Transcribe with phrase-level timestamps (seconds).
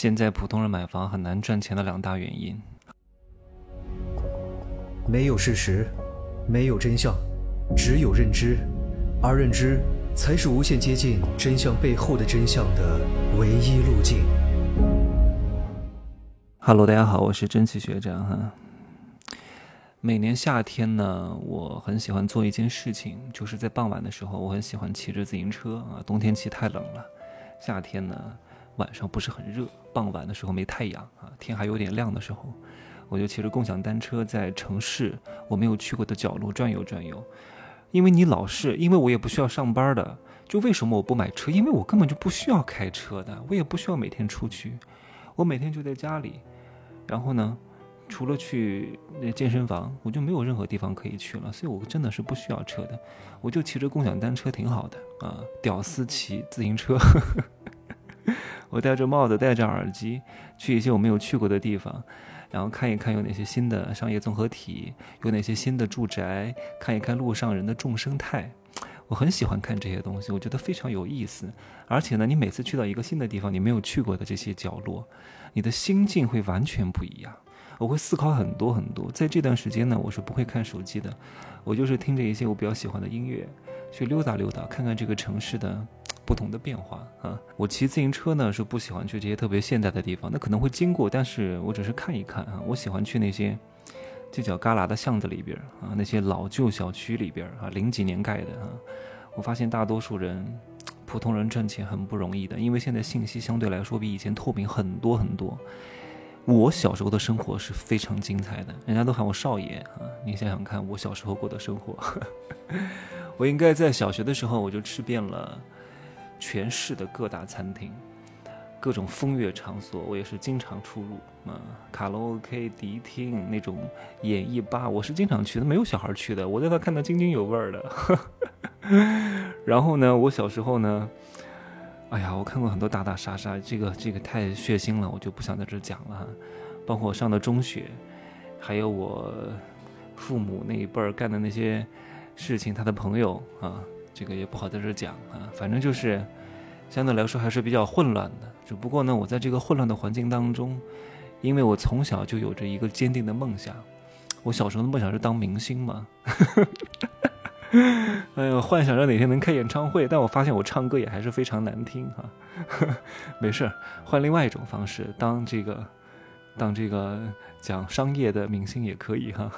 [0.00, 2.58] 现在普通人买房很难赚钱的两大原因。
[5.06, 5.86] 没有事实，
[6.48, 7.14] 没有真相，
[7.76, 8.56] 只有认知，
[9.22, 9.78] 而认知
[10.16, 12.98] 才是无限接近真相背后的真相的
[13.38, 14.24] 唯一路径。
[16.60, 18.52] Hello，大家好，我是蒸汽学长哈。
[20.00, 26.00] 每年夏天呢，我很喜欢做一件事情，就是在傍晚的时候，我很喜欢骑着自行车啊。
[26.06, 27.04] 冬天骑太冷了，
[27.60, 28.16] 夏天呢。
[28.76, 32.52] 晚上不是很热，傍晚的时候没太阳啊，天还有点亮的时候，
[33.08, 35.18] 我就骑着共享单车在城市
[35.48, 37.22] 我没有去过的角落转悠转悠。
[37.90, 41.50] 因为你老是，因为我也不需要上班的，就为什么我不买车？
[41.50, 44.78] 因为我根本就不需要开车的，我也不需要每天出去，
[45.34, 46.40] 我每天就在家里。
[47.08, 47.58] 然后呢，
[48.08, 52.96] 除了去那健身房，我就没有任何地方可以去了，所以我真的是不需要车的，
[53.40, 56.96] 我就骑着共享单车挺好的啊，屌丝骑自行车。
[58.70, 60.22] 我戴着帽子，戴着耳机，
[60.56, 62.02] 去一些我没有去过的地方，
[62.50, 68.50] 然后看一看有哪些新的商业综合体，有哪些新的住宅，看一看路上人的众生态。
[69.08, 71.52] 我很喜欢看这些东西，我觉得非常有意思。
[71.88, 75.04] 而且呢，你每次去到一个新的地方，你没有去过的这些角落，
[75.52, 77.34] 你的心境会完全不一样。
[77.76, 79.10] 我会思考很多很多。
[79.10, 81.12] 在这段时间呢，我是不会看手机的，
[81.64, 83.48] 我就是听着一些我比较喜欢的音乐，
[83.90, 85.86] 去溜达溜达，看看这个城市的。
[86.30, 87.36] 不同的变化啊！
[87.56, 92.62] 我骑自行车呢是不喜欢去这些特别现代的地方，那可能会经过，但是我只是看一看啊。
[92.64, 93.58] 我喜欢去那些
[94.30, 98.68] 犄角旮旯的巷子里边啊，那些老旧小区里边啊，零几年盖的啊。
[99.34, 100.46] 我发现大多数人，
[101.04, 105.58] 普通人赚钱很不容易的，因为现在信息相对来说比以前透明很多很多。
[106.44, 110.06] 我小时候的生活是非常精彩的，人家都喊我少爷啊。
[110.24, 111.98] 你想想看，我小时候过的生活，
[113.36, 115.60] 我应该在小学的时候我就吃遍了。
[116.40, 117.92] 全市的各大餐厅，
[118.80, 121.14] 各种风月场所，我也是经常出入
[121.46, 121.60] 啊。
[121.92, 123.78] 卡拉 OK、迪厅那种
[124.22, 127.84] 演艺吧，我是经常去的，没有小孩去的，我在那看得津津有味的。
[129.66, 131.08] 然后呢，我小时候呢，
[132.08, 136.26] 哎呀，我看过很多打打杀杀，这个这个太血腥了，我就不想在这讲了。
[136.86, 137.84] 包括我上的中学，
[138.58, 139.32] 还有我
[140.16, 141.86] 父母那一辈儿干的那些
[142.34, 143.80] 事情，他的朋友啊。
[144.12, 146.24] 这个也不好在这讲啊，反正就是
[146.88, 148.50] 相对来说还是比较混乱的。
[148.66, 150.80] 只不过呢，我在这个混乱的环境当中，
[151.40, 153.74] 因为我从小就有着一个坚定的梦想。
[154.42, 156.06] 我小时候的梦想是当明星嘛，
[158.36, 160.08] 哎呦，幻想着哪天能开演唱会。
[160.08, 162.24] 但我发现我唱歌也还是非常难听哈。
[163.38, 163.72] 没事儿，
[164.04, 165.84] 换另外一种方式，当这个
[166.56, 167.20] 当这个
[167.60, 169.50] 讲商业的明星也可以哈。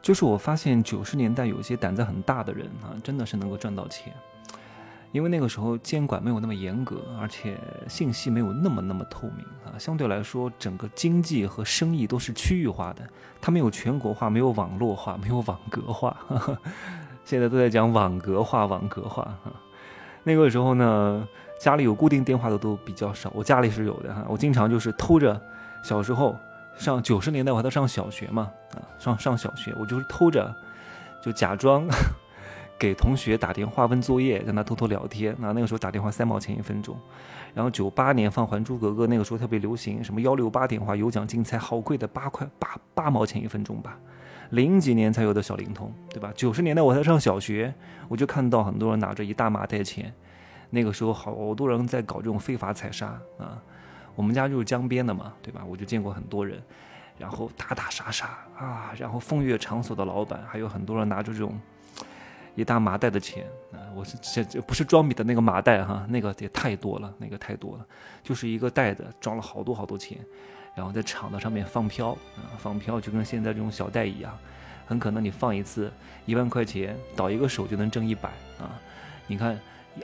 [0.00, 4.12] 就是我发现九十年代有些胆子很大的人啊，真的是能够赚到钱，
[5.12, 9.76] 因为那个时候监管没有那么严格，而且信息没有那么那么透明啊。
[9.78, 13.02] 相对来说，整个经济和生意都是区域化的，
[13.40, 16.16] 它没有全国化，没有网络化，没有网格化。
[17.24, 19.52] 现在都在讲网格化，网格化哈。
[20.22, 21.28] 那个时候呢，
[21.60, 24.24] 家里有固定电话的都比较少，我家里是有的哈。
[24.28, 25.38] 我经常就是偷着，
[25.82, 26.36] 小时候。
[26.78, 30.54] 上九十年代我还在上小学嘛，啊，上上小学，我就是偷着，
[31.20, 31.86] 就假装
[32.78, 35.34] 给同学打电话问作业，让他偷偷聊天。
[35.38, 36.96] 那那个时候打电话三毛钱一分钟，
[37.52, 43.98] 然后九八年放《还珠格格》，那个时候特别流行，什么幺六八电话有奖竞猜，好贵的八块八八毛钱一分钟吧。
[44.50, 46.32] 零几年才有的小灵通，对吧？
[46.34, 47.74] 九十年代我才上小学，
[48.08, 50.14] 我就看到很多人拿着一大麻袋钱，
[50.70, 53.08] 那个时候好多人在搞这种非法采砂
[53.38, 53.60] 啊。
[54.18, 55.64] 我们家就是江边的嘛，对吧？
[55.64, 56.60] 我就见过很多人，
[57.16, 58.26] 然后打打杀杀
[58.58, 61.56] 啊，然后风月场所的老板，还有很多人拿着这种
[62.56, 63.78] 一大麻袋的钱啊。
[63.94, 67.86] 我是这这不是装米的那个麻袋哈，那个也太多了，那个太多了，
[68.24, 70.18] 就是一个袋子装了好多好多钱，
[70.74, 74.36] 然后在场子上面放飘啊，放飘就跟现在这种小袋一样，
[74.84, 75.92] 很可能你放一次
[76.26, 78.80] 一万块钱，倒一个手就能挣一百啊。
[79.28, 79.56] 你看，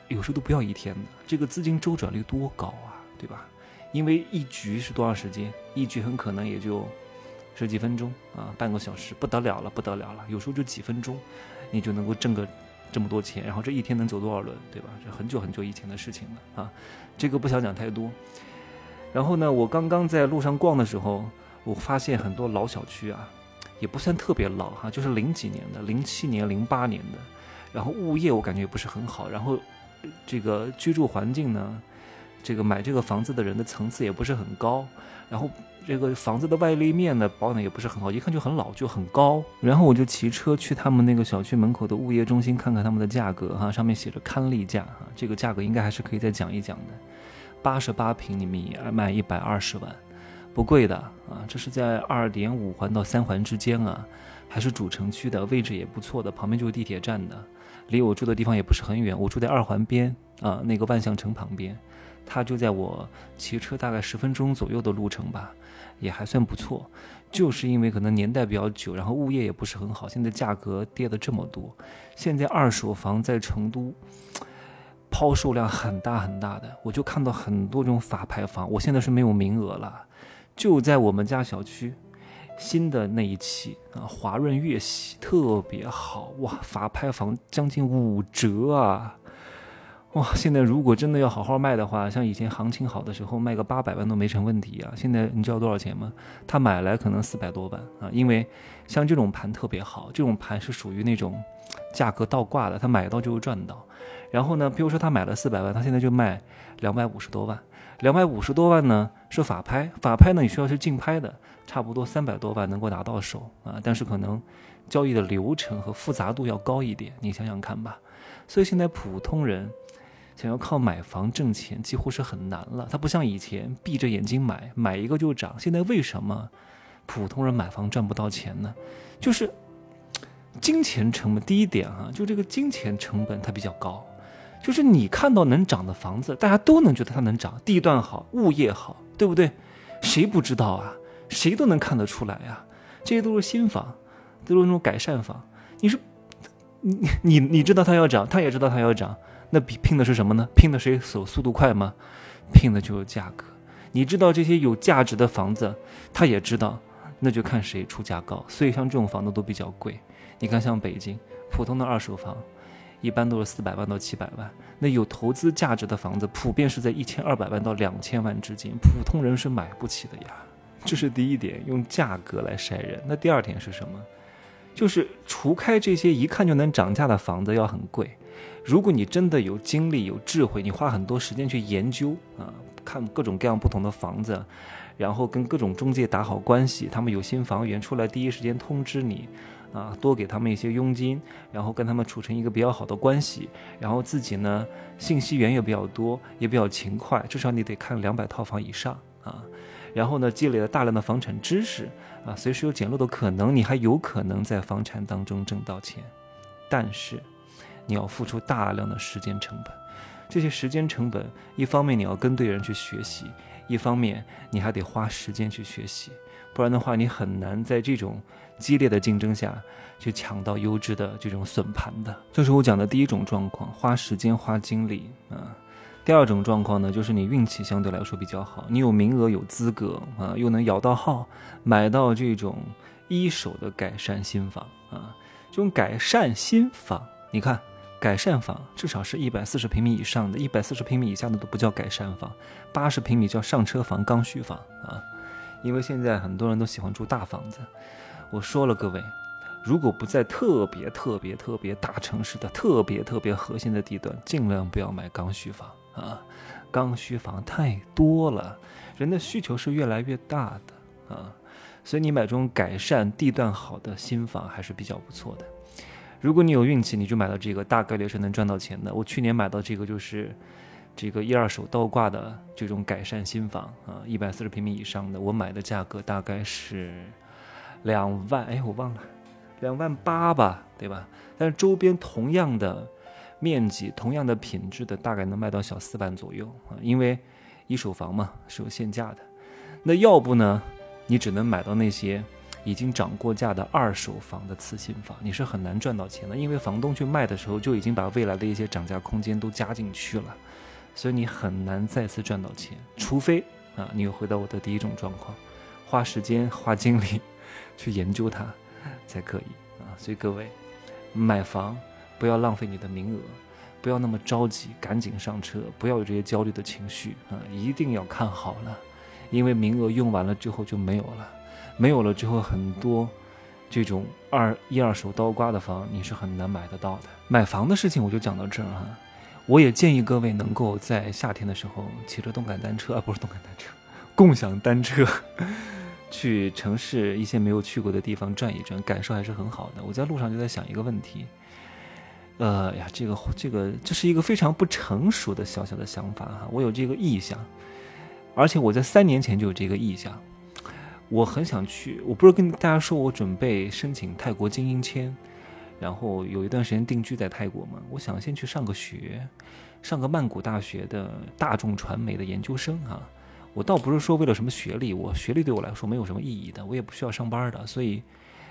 [0.07, 3.45] 有时候都不要一天的，这个资金周转率多高啊，对吧？
[3.95, 5.53] 因为一局是多长时间？
[5.73, 6.85] 一局很可能也就
[7.55, 10.25] 十几分钟啊，半个小时，不得了了，不得了了。
[10.29, 11.17] 有时候就几分钟，
[11.71, 12.45] 你就能够挣个
[12.91, 14.89] 这么多钱，然后这一天能走多少轮，对吧？
[15.05, 16.71] 这很久很久以前的事情了啊，
[17.17, 18.11] 这个不想讲太多。
[19.13, 21.25] 然后呢，我刚刚在路上逛的时候，
[21.63, 23.31] 我发现很多老小区啊，
[23.79, 27.19] 也不算特别老哈，就是零几年的，零七年、零八年的，
[27.73, 29.57] 然后物业我感觉也不是很好，然后
[30.27, 31.81] 这个居住环境呢。
[32.45, 34.87] 这个买这个房子的人的层次也不是很高，
[35.31, 35.51] 然后
[35.87, 39.43] 这个房子的外立面呢保养也不是很好，一看就很老，就很高。
[39.61, 46.93] 然后我就骑车去他们那个小区门口的物业中心看看他们的价格哈，上面写着“看例价”哈，这个价格应该还是可以再讲一讲的。
[47.63, 49.91] 八十八平米卖一百二十万，
[50.53, 51.41] 不贵的啊。
[51.49, 54.07] 这是在二点五环到三环之间啊，
[54.51, 57.43] 还是主城区的位置也不错的，旁边就是地铁站的，
[57.89, 61.75] 离我住的地方也不是很远，我住在二环边啊，那个万象城旁边，
[62.27, 65.51] 它就在我骑车大概十分钟左右的路程吧，
[66.01, 66.91] 也还算不错。
[67.31, 71.77] 就是因为可能年代比较久，然后物业也不是很好，现在价格跌了这么多。
[72.15, 73.93] 现在二手房在成都
[75.11, 80.05] 抛售量很大很大的，我就看到很多这种法拍房，我现在是没有名额了。
[80.55, 81.93] 就在我们家小区
[82.57, 89.17] 新的那一期啊，华润悦玺特别好哇，法拍房将近五折啊。
[90.15, 94.93] 哇，现在如果真的要好好卖的话，像以前行情好的时候卖个八百万都没成问题啊。
[94.95, 96.13] 现在你知道多少钱吗？
[96.47, 98.47] 他买来可能四百多万啊，因为
[98.87, 101.43] 像这种盘特别好，这种盘是属于那种
[101.93, 103.85] 价格倒挂的，他买到就会赚到。
[104.31, 106.41] 然后呢，比如说他买了四百万，他现在就卖
[106.79, 107.59] 两百五十多万，
[107.99, 111.35] 两百五十多万呢是法拍，法拍呢你需要是竞拍的，
[111.67, 114.41] 差不多三百多万能够拿到手啊，但是可能
[114.89, 117.99] 交易的流程和复杂度要高一点，你想想看吧。
[118.47, 119.69] 所以现在普通人。
[120.37, 122.89] 想要靠买房挣钱几乎是很难了。
[122.91, 125.55] 它不像以前闭着眼睛买，买一个就涨。
[125.59, 126.49] 现在为什么
[127.07, 128.75] 普通人买房赚不到钱呢？
[129.21, 129.51] 就是
[130.61, 131.43] 金钱成本。
[131.45, 134.05] 第一点啊，就这个金钱成本它比较高。
[134.63, 139.51] 就是你看到能涨的房子，大家都能觉得它能涨，地段好，物业好，对不对？
[140.01, 140.93] 谁不知道啊？
[141.29, 142.65] 谁都能看得出来呀。
[143.05, 143.95] 这些都是新房，
[144.47, 145.43] 都是那种改善房。
[145.81, 146.01] 你说，
[146.81, 149.15] 你你你知道它要涨，他也知道它要涨。
[149.51, 150.49] 那比拼的是什么呢？
[150.55, 151.95] 拼的谁手速度快吗？
[152.53, 153.45] 拼的就是价格。
[153.93, 155.75] 你知道这些有价值的房子，
[156.13, 156.79] 他也知道，
[157.21, 158.45] 那就看谁出价高。
[158.49, 159.99] 所以像这种房子都比较贵。
[160.41, 161.19] 你看，像北京
[161.51, 162.37] 普通的二手房，
[163.01, 164.51] 一般都是四百万到七百万。
[164.81, 170.35] 那有投资价值的房子，普遍是在一千二百万到两千万之间，普通人是买不起的呀。
[170.85, 173.01] 这是第一点，用价格来筛人。
[173.07, 174.01] 那第二点是什么？
[174.75, 178.11] 就是除开这些一看就能涨价的房子要很贵。
[178.65, 182.51] 如果你真的有精力、有智慧，你花很多时间去研究啊，
[182.83, 184.43] 看各种各样不同的房子，
[184.97, 189.29] 然后跟各种中介打好关系，他们有新房源出来，第一时间通知你，
[189.75, 191.21] 啊，多给他们一些佣金，
[191.53, 194.67] 然后跟他们处成一个比较好的关系，然后自己呢
[194.97, 199.45] 信息源也比较多，也比较勤快，至少你得看两百套房以上啊，
[199.93, 201.87] 然后呢积累了大量的房产知识
[202.25, 206.03] 啊，随时有捡漏的可能，你还有可能在房产当中挣到钱，
[206.71, 207.23] 但是。
[207.87, 209.73] 你要付出大量的时间成本，
[210.29, 211.25] 这些时间成本，
[211.57, 213.27] 一方面你要跟对人去学习，
[213.67, 216.11] 一方面你还得花时间去学习，
[216.55, 218.21] 不然的话，你很难在这种
[218.59, 219.55] 激烈的竞争下
[219.99, 222.15] 去抢到优质的这种笋盘的。
[222.33, 225.55] 这是我讲的第一种状况，花时间花精力啊。
[226.05, 231.27] 第二种状况呢，就是你运气相对来说比较好，你有名额有资格啊，又能摇到号，
[231.63, 232.59] 买到这种
[233.09, 235.17] 一手的改善新房啊，
[235.51, 237.59] 这种改善新房，你看。
[238.05, 242.31] 改善房至少是一百四十平米以上的，一百四十平米以下的都不叫改善房，
[242.71, 245.03] 八十平米叫上车房、刚需房啊。
[245.63, 247.61] 因为现在很多人都喜欢住大房子。
[248.29, 249.03] 我说了，各位，
[249.65, 256.21] 如果不在特别特别特别大城市的特别特别核心的地段，尽量不要买刚需房啊。
[256.71, 258.59] 刚需房太多了，
[258.99, 261.33] 人的需求是越来越大的啊，
[261.83, 265.47] 所以你买这种改善地段好的新房还是比较不错的。
[266.25, 268.95] 如果你有运气，你就买到这个，大概率是能赚到钱的。
[268.95, 270.35] 我去年买到这个就是
[270.97, 277.05] 这个一二手倒挂的这种改善新房啊，一百四十平米以上的，我买的价格大概是
[277.83, 279.03] 两万，哎，我忘了，
[279.61, 281.07] 两万八吧，对吧？
[281.37, 282.89] 但是周边同样的
[283.39, 287.19] 面积、同样的品质的，大概能卖到小四万左右啊，因为
[287.67, 289.19] 一手房嘛是有限价的。
[289.83, 290.63] 那要不呢，
[291.07, 292.25] 你只能买到那些。
[292.65, 300.35] 已经涨过价的二手房的次新房，你是很难赚到钱的，因为房东去卖的时候就已经把未来的一些涨价空间都加进去了，
[300.95, 303.45] 所以你很难再次赚到钱，除非
[303.77, 305.37] 啊，你又回到我的第一种状况，
[305.87, 307.21] 花时间花精力
[307.77, 308.47] 去研究它
[309.07, 309.93] 才可以啊。
[309.99, 310.49] 所以各位
[311.13, 311.77] 买房
[312.19, 313.21] 不要浪费你的名额，
[313.83, 318.79] 不要那么着急，赶紧上车，不要有这些焦虑的情绪啊，一定要看好了，
[319.31, 321.31] 因为名额用完了之后就没有了。
[321.77, 323.09] 没有了之后，很多
[323.69, 327.03] 这种二一二手刀刮的房，你是很难买得到的。
[327.29, 328.87] 买房的事情我就讲到这儿哈。
[329.47, 333.69] 我也建议各位能够在夏天的时候骑着动感单车啊，不是动感单车，
[334.17, 335.07] 共享单车，
[336.11, 339.83] 去城市一些没有去过的地方转一转，感受还是很好的。
[339.85, 341.27] 我在路上就在想一个问题：
[342.39, 347.39] 呃呀，这个这个这是一个非常不成熟的小小的想法哈，我有这个意向，
[348.35, 350.19] 而且我在三年前就有这个意向，
[351.09, 355.15] 我很想去，我不是跟大家说我准备申请泰国精英签，
[355.79, 359.27] 然后有一段时间定居在泰国嘛，我想先去上个学，
[359.83, 363.01] 上个曼谷大学的大众传媒的研究生哈，
[363.53, 368.03] 我倒不是说为了什么学历，我学历对我来说没有什么意义的，我也不需要上班的，所以。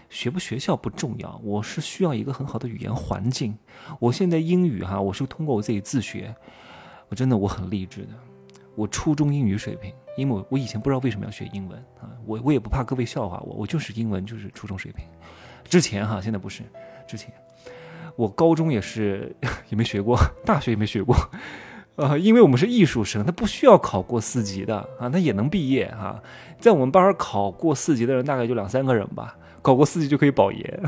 [0.09, 3.57] 学不学校不重要，我是需要一个很好的语言环境。
[3.99, 6.35] 我现在英语哈，我是通过我自己自学，
[7.09, 8.09] 我真的我很励志的。
[8.75, 15.05] 我初中英语水平，因为我以前不知道为什么要学英文啊，我我也不怕各位笑话我，我就是英文就是初中水平。
[15.63, 16.63] 之前哈，现在不是，
[17.07, 17.33] 之前
[18.15, 19.35] 我高中也是
[19.69, 21.15] 也没学过，大学也没学过，
[21.95, 26.21] 呃，因为我们是艺术生，他不需要考过四级的啊，他也能毕业哈。
[26.59, 29.37] 在我们班考过四级的人大概就两三个人吧。
[29.61, 30.83] 考过四级就可以保研，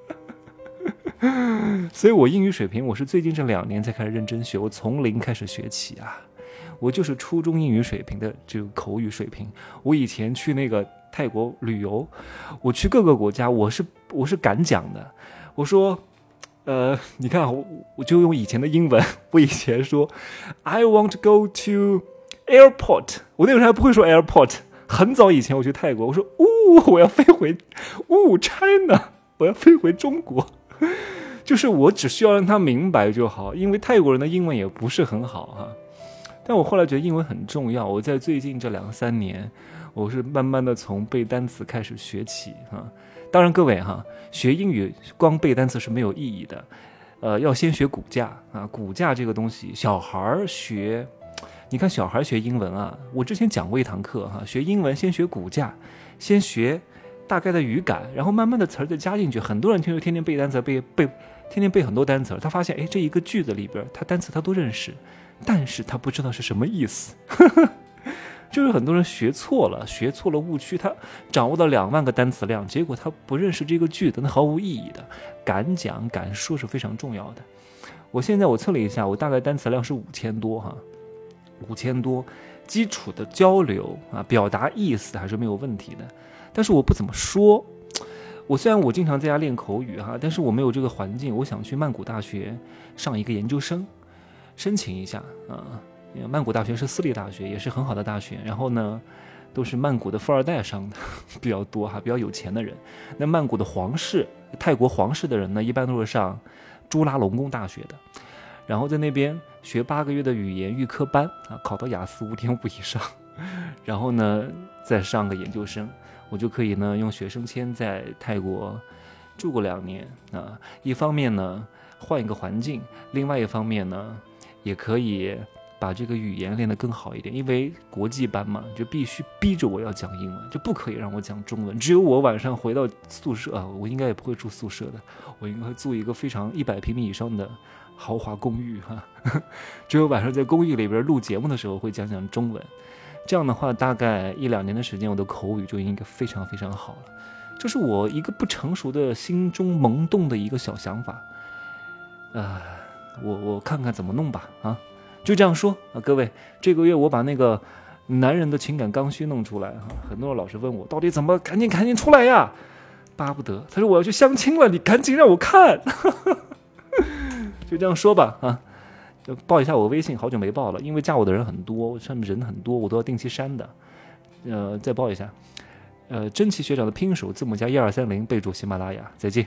[1.92, 6.16] 所以我英语水平我是最近这两年才开始认真学，我从零开始学起啊，
[6.78, 9.48] 我就是初中英语水平的这个口语水平。
[9.82, 12.06] 我以前去那个泰国旅游，
[12.60, 15.10] 我去各个国家，我是我是敢讲的。
[15.54, 15.98] 我说，
[16.64, 17.64] 呃，你看我
[17.96, 19.02] 我就用以前的英文，
[19.32, 20.08] 我以前说
[20.62, 22.02] ，I want to go to
[22.46, 24.56] airport，我那个时候还不会说 airport。
[24.88, 27.56] 很早以前我去泰国，我说呜，我要飞回
[28.08, 30.46] 呜 China，我要飞回中国，
[31.42, 35.68] 就是我只需要让他明白就好，因为泰国人的英文也不是很好哈。
[36.46, 39.50] 但我后来觉得英文很重要，我在最近这两三年，
[39.92, 42.86] 我是慢慢的从背单词开始学起哈。
[43.32, 46.64] 当然各位哈，学英语光背单词是没有意义的，
[47.20, 51.06] 呃，要先学骨架啊，骨架这个东西，小孩儿学。
[51.68, 55.74] 你看小孩儿学英文啊，我之前讲过一堂课哈，学英文先学骨架，
[56.16, 56.80] 先学
[57.26, 59.40] 大概的语感，然后慢慢的词儿再加进去。
[59.40, 61.04] 很多人听说天天背单词，背背
[61.50, 64.94] 天天背很多单词，他发现哎，这一个句子里边他单词他都认识，
[65.44, 67.14] 但是他不知道是什么意思。
[68.50, 70.90] 就是很多人学错了，学错了误区，他
[71.30, 75.04] 掌握了两万个单词量，结果他不认识这个句子，那毫无意义的。
[75.44, 77.42] 敢讲敢说是非常重要的。
[78.10, 80.74] 我现在我测了一下，我大概单词量是五千多哈。
[81.68, 82.24] 五千多，
[82.66, 86.06] 基础的交流啊，表达意思还是没有问题的。
[86.52, 87.62] 但是我不怎么说。
[88.46, 91.36] 我虽然我经常在家练口语哈，但是我没有这个环境。
[91.36, 92.56] 我想去曼谷大学
[92.96, 93.84] 上一个研究生，
[94.56, 95.80] 申请一下啊。
[96.14, 98.38] 因为曼谷大学是私立大学，也是很好的大学。
[98.42, 98.98] 然后呢，
[99.52, 100.96] 都是曼谷的富二代上的
[101.42, 102.74] 比较多哈，比较有钱的人。
[103.18, 104.26] 那曼谷的皇室，
[104.58, 106.40] 泰国皇室的人呢，一般都是上
[106.88, 107.94] 朱拉隆功大学的。
[108.66, 113.02] 然后在那边学八个月的语言预科班啊，考到雅思五点五以上，
[113.84, 114.44] 然后呢
[114.82, 115.86] 再上个研究生，
[116.30, 118.80] 我就可以呢用学生签在泰国
[119.36, 120.58] 住过两年啊。
[120.82, 121.66] 一方面呢
[121.98, 122.80] 换一个环境，
[123.12, 124.16] 另外一方面呢
[124.66, 125.38] 也可以
[125.78, 127.34] 把这个语言练得更好一点。
[127.34, 131.78] 因为国际班嘛，就必须逼着我要讲英文，就不可以让我讲中文。
[131.78, 135.00] 只有我晚上回到宿舍啊，我应该也不会住宿舍的，
[135.38, 137.48] 我应该会租一个非常一百平米以上的。
[137.98, 139.02] 豪华公寓哈，
[139.88, 142.62] 只有晚上在公寓里边录节目的时候会讲讲中文，
[143.26, 146.98] 这样的话大概一两年的时间，我的口语就应该非常非常好了。
[147.58, 151.18] 这是我一个不成熟的心中萌动的一个小想法，
[152.34, 152.60] 呃，
[153.22, 154.78] 我我看看怎么弄吧啊，
[155.24, 156.30] 就这样说啊，各位，
[156.60, 157.60] 这个月我把那个
[158.06, 162.52] 男人的情感刚需弄出来哈，很多人老是问我到底怎么赶紧赶紧出来呀，
[163.16, 165.80] 巴不得他说我要去相亲了，你赶紧让我看。
[167.68, 168.60] 就这样说吧，啊，
[169.24, 173.68] 就报一下我微信，好久没报了，因为加我的人很多，上面人很多，我都要定期删的。
[174.44, 175.28] 呃，再报一下，
[176.08, 179.44] 呃，真奇学长的拼手字母加一二三零，备注喜马拉雅，再见。